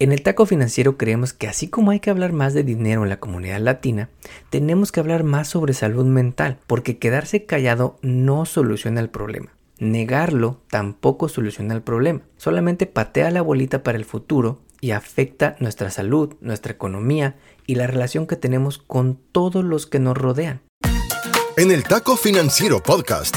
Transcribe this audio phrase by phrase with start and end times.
[0.00, 3.10] En el taco financiero creemos que así como hay que hablar más de dinero en
[3.10, 4.08] la comunidad latina,
[4.48, 9.52] tenemos que hablar más sobre salud mental, porque quedarse callado no soluciona el problema.
[9.78, 15.90] Negarlo tampoco soluciona el problema, solamente patea la bolita para el futuro y afecta nuestra
[15.90, 17.36] salud, nuestra economía
[17.66, 20.62] y la relación que tenemos con todos los que nos rodean.
[21.58, 23.36] En el Taco Financiero Podcast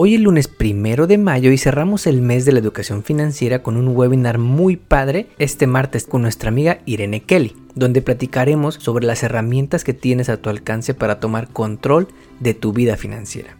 [0.00, 3.76] Hoy es lunes primero de mayo y cerramos el mes de la educación financiera con
[3.76, 9.24] un webinar muy padre este martes con nuestra amiga Irene Kelly, donde platicaremos sobre las
[9.24, 12.06] herramientas que tienes a tu alcance para tomar control
[12.38, 13.56] de tu vida financiera.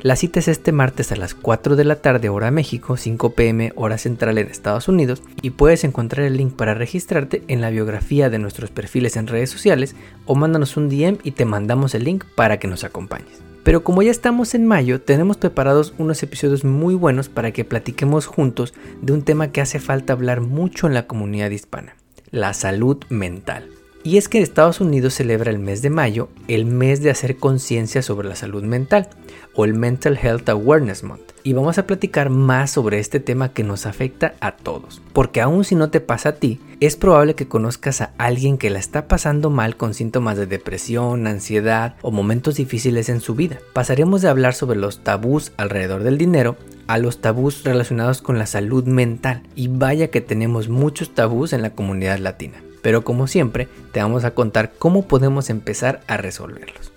[0.00, 3.74] La cita es este martes a las 4 de la tarde hora México, 5 pm
[3.76, 8.30] hora central en Estados Unidos y puedes encontrar el link para registrarte en la biografía
[8.30, 12.24] de nuestros perfiles en redes sociales o mándanos un DM y te mandamos el link
[12.34, 13.51] para que nos acompañes.
[13.62, 18.26] Pero como ya estamos en mayo, tenemos preparados unos episodios muy buenos para que platiquemos
[18.26, 21.96] juntos de un tema que hace falta hablar mucho en la comunidad hispana,
[22.30, 23.68] la salud mental.
[24.04, 28.02] Y es que Estados Unidos celebra el mes de mayo el mes de hacer conciencia
[28.02, 29.08] sobre la salud mental
[29.54, 31.22] o el Mental Health Awareness Month.
[31.44, 35.00] Y vamos a platicar más sobre este tema que nos afecta a todos.
[35.12, 38.70] Porque aun si no te pasa a ti, es probable que conozcas a alguien que
[38.70, 43.58] la está pasando mal con síntomas de depresión, ansiedad o momentos difíciles en su vida.
[43.72, 46.56] Pasaremos de hablar sobre los tabús alrededor del dinero
[46.88, 49.42] a los tabús relacionados con la salud mental.
[49.54, 52.62] Y vaya que tenemos muchos tabús en la comunidad latina.
[52.82, 56.92] Pero como siempre, te vamos a contar cómo podemos empezar a resolverlos.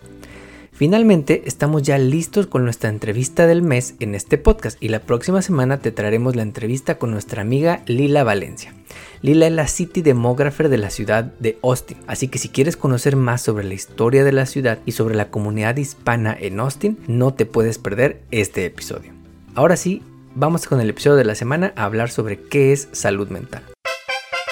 [0.76, 5.42] Finalmente, estamos ya listos con nuestra entrevista del mes en este podcast y la próxima
[5.42, 8.74] semana te traeremos la entrevista con nuestra amiga Lila Valencia.
[9.22, 13.16] Lila es la City Demographer de la ciudad de Austin, así que si quieres conocer
[13.16, 17.34] más sobre la historia de la ciudad y sobre la comunidad hispana en Austin, no
[17.34, 19.14] te puedes perder este episodio.
[19.54, 20.04] Ahora sí,
[20.36, 23.64] vamos con el episodio de la semana a hablar sobre qué es salud mental.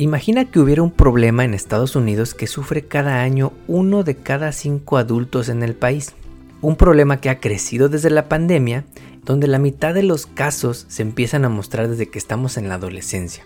[0.00, 4.52] Imagina que hubiera un problema en Estados Unidos que sufre cada año uno de cada
[4.52, 6.14] cinco adultos en el país.
[6.60, 8.84] Un problema que ha crecido desde la pandemia,
[9.24, 12.76] donde la mitad de los casos se empiezan a mostrar desde que estamos en la
[12.76, 13.42] adolescencia,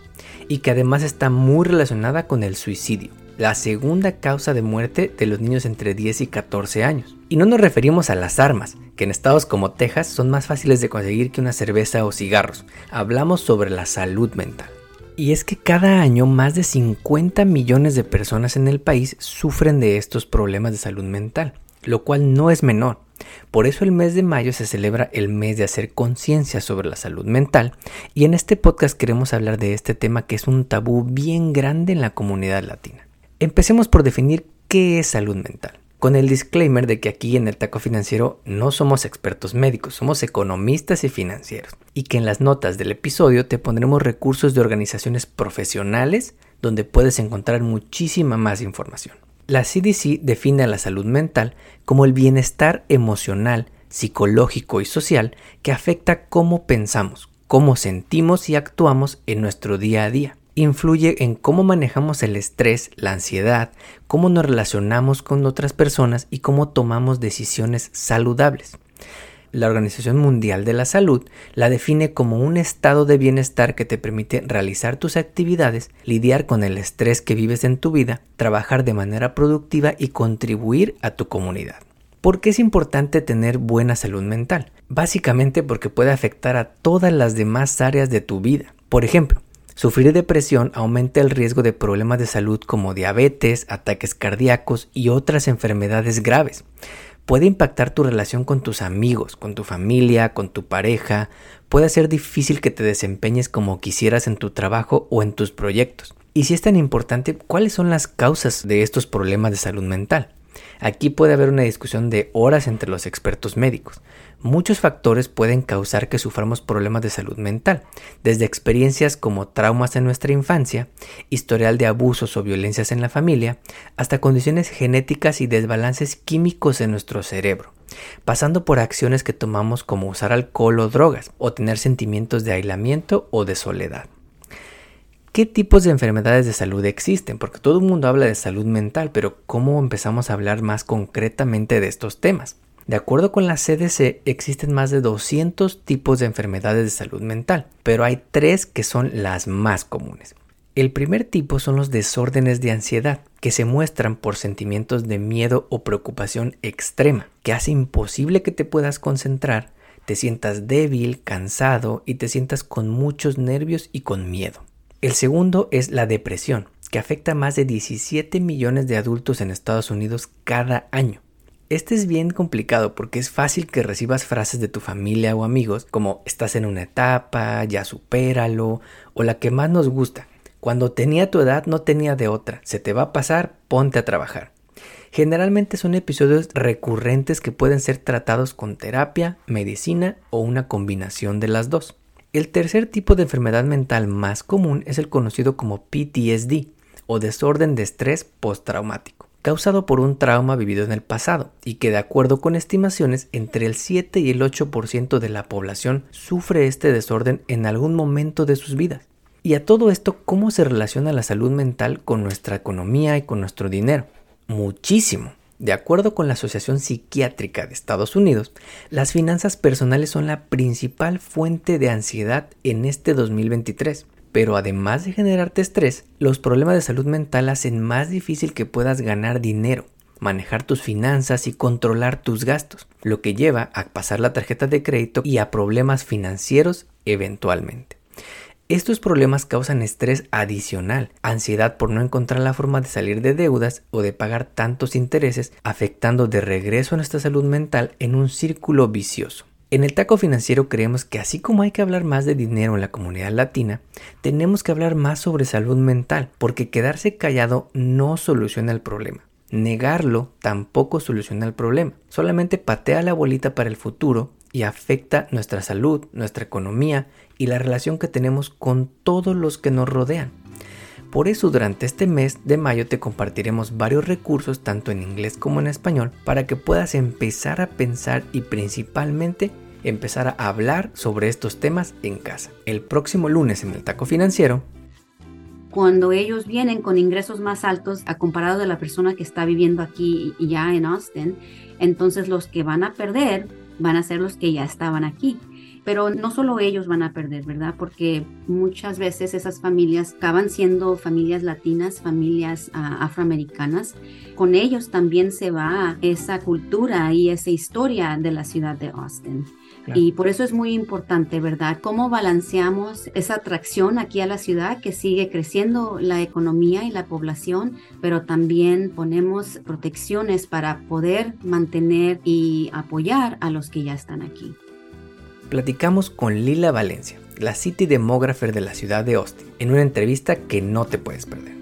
[0.46, 5.24] y que además está muy relacionada con el suicidio, la segunda causa de muerte de
[5.24, 7.16] los niños entre 10 y 14 años.
[7.30, 10.82] Y no nos referimos a las armas, que en estados como Texas son más fáciles
[10.82, 12.66] de conseguir que una cerveza o cigarros.
[12.90, 14.68] Hablamos sobre la salud mental.
[15.16, 19.78] Y es que cada año más de 50 millones de personas en el país sufren
[19.80, 22.98] de estos problemas de salud mental, lo cual no es menor.
[23.50, 26.96] Por eso el mes de mayo se celebra el mes de hacer conciencia sobre la
[26.96, 27.72] salud mental
[28.14, 31.92] y en este podcast queremos hablar de este tema que es un tabú bien grande
[31.92, 33.06] en la comunidad latina.
[33.38, 37.56] Empecemos por definir qué es salud mental con el disclaimer de que aquí en el
[37.56, 42.76] Taco Financiero no somos expertos médicos, somos economistas y financieros, y que en las notas
[42.76, 49.14] del episodio te pondremos recursos de organizaciones profesionales donde puedes encontrar muchísima más información.
[49.46, 51.54] La CDC define a la salud mental
[51.84, 59.22] como el bienestar emocional, psicológico y social que afecta cómo pensamos, cómo sentimos y actuamos
[59.26, 63.70] en nuestro día a día influye en cómo manejamos el estrés, la ansiedad,
[64.06, 68.78] cómo nos relacionamos con otras personas y cómo tomamos decisiones saludables.
[69.52, 73.98] La Organización Mundial de la Salud la define como un estado de bienestar que te
[73.98, 78.94] permite realizar tus actividades, lidiar con el estrés que vives en tu vida, trabajar de
[78.94, 81.76] manera productiva y contribuir a tu comunidad.
[82.22, 84.70] ¿Por qué es importante tener buena salud mental?
[84.88, 88.74] Básicamente porque puede afectar a todas las demás áreas de tu vida.
[88.88, 89.42] Por ejemplo,
[89.74, 95.48] Sufrir depresión aumenta el riesgo de problemas de salud como diabetes, ataques cardíacos y otras
[95.48, 96.64] enfermedades graves.
[97.24, 101.30] Puede impactar tu relación con tus amigos, con tu familia, con tu pareja.
[101.68, 106.14] Puede ser difícil que te desempeñes como quisieras en tu trabajo o en tus proyectos.
[106.34, 110.34] Y si es tan importante, ¿cuáles son las causas de estos problemas de salud mental?
[110.80, 114.00] Aquí puede haber una discusión de horas entre los expertos médicos.
[114.40, 117.82] Muchos factores pueden causar que suframos problemas de salud mental,
[118.24, 120.88] desde experiencias como traumas en nuestra infancia,
[121.30, 123.58] historial de abusos o violencias en la familia,
[123.96, 127.72] hasta condiciones genéticas y desbalances químicos en nuestro cerebro,
[128.24, 133.28] pasando por acciones que tomamos como usar alcohol o drogas, o tener sentimientos de aislamiento
[133.30, 134.06] o de soledad.
[135.32, 137.38] ¿Qué tipos de enfermedades de salud existen?
[137.38, 141.80] Porque todo el mundo habla de salud mental, pero ¿cómo empezamos a hablar más concretamente
[141.80, 142.56] de estos temas?
[142.86, 147.66] De acuerdo con la CDC, existen más de 200 tipos de enfermedades de salud mental,
[147.82, 150.34] pero hay tres que son las más comunes.
[150.74, 155.66] El primer tipo son los desórdenes de ansiedad, que se muestran por sentimientos de miedo
[155.70, 159.72] o preocupación extrema, que hace imposible que te puedas concentrar,
[160.04, 164.60] te sientas débil, cansado y te sientas con muchos nervios y con miedo.
[165.02, 169.50] El segundo es la depresión, que afecta a más de 17 millones de adultos en
[169.50, 171.20] Estados Unidos cada año.
[171.70, 175.88] Este es bien complicado porque es fácil que recibas frases de tu familia o amigos
[175.90, 178.80] como estás en una etapa, ya supéralo,
[179.14, 180.28] o la que más nos gusta.
[180.60, 184.04] Cuando tenía tu edad no tenía de otra, se te va a pasar, ponte a
[184.04, 184.52] trabajar.
[185.10, 191.48] Generalmente son episodios recurrentes que pueden ser tratados con terapia, medicina o una combinación de
[191.48, 191.96] las dos.
[192.32, 196.68] El tercer tipo de enfermedad mental más común es el conocido como PTSD
[197.06, 201.90] o desorden de estrés postraumático, causado por un trauma vivido en el pasado y que
[201.90, 206.90] de acuerdo con estimaciones entre el 7 y el 8% de la población sufre este
[206.90, 209.02] desorden en algún momento de sus vidas.
[209.42, 213.40] Y a todo esto, ¿cómo se relaciona la salud mental con nuestra economía y con
[213.40, 214.06] nuestro dinero?
[214.46, 215.32] Muchísimo.
[215.62, 218.50] De acuerdo con la Asociación Psiquiátrica de Estados Unidos,
[218.90, 224.06] las finanzas personales son la principal fuente de ansiedad en este 2023.
[224.32, 229.02] Pero además de generarte estrés, los problemas de salud mental hacen más difícil que puedas
[229.02, 229.86] ganar dinero,
[230.18, 234.82] manejar tus finanzas y controlar tus gastos, lo que lleva a pasar la tarjeta de
[234.82, 237.98] crédito y a problemas financieros eventualmente.
[238.68, 243.82] Estos problemas causan estrés adicional, ansiedad por no encontrar la forma de salir de deudas
[243.90, 248.88] o de pagar tantos intereses, afectando de regreso a nuestra salud mental en un círculo
[248.88, 249.44] vicioso.
[249.70, 252.80] En el taco financiero creemos que así como hay que hablar más de dinero en
[252.80, 253.80] la comunidad latina,
[254.20, 259.24] tenemos que hablar más sobre salud mental, porque quedarse callado no soluciona el problema.
[259.50, 265.62] Negarlo tampoco soluciona el problema, solamente patea la bolita para el futuro y afecta nuestra
[265.62, 267.08] salud, nuestra economía
[267.38, 270.30] y la relación que tenemos con todos los que nos rodean.
[271.10, 275.60] Por eso durante este mes de mayo te compartiremos varios recursos tanto en inglés como
[275.60, 279.50] en español para que puedas empezar a pensar y principalmente
[279.84, 282.50] empezar a hablar sobre estos temas en casa.
[282.64, 284.62] El próximo lunes en el Taco Financiero
[285.72, 289.82] cuando ellos vienen con ingresos más altos a comparado de la persona que está viviendo
[289.82, 291.34] aquí ya en Austin,
[291.78, 293.48] entonces los que van a perder
[293.78, 295.38] van a ser los que ya estaban aquí.
[295.84, 297.74] Pero no solo ellos van a perder, ¿verdad?
[297.76, 303.96] Porque muchas veces esas familias acaban siendo familias latinas, familias ah, afroamericanas.
[304.36, 309.44] Con ellos también se va esa cultura y esa historia de la ciudad de Austin.
[309.94, 311.78] Y por eso es muy importante, ¿verdad?
[311.80, 317.06] ¿Cómo balanceamos esa atracción aquí a la ciudad que sigue creciendo la economía y la
[317.06, 324.22] población, pero también ponemos protecciones para poder mantener y apoyar a los que ya están
[324.22, 324.54] aquí?
[325.48, 330.36] Platicamos con Lila Valencia, la City Demographer de la ciudad de Austin, en una entrevista
[330.36, 331.61] que no te puedes perder.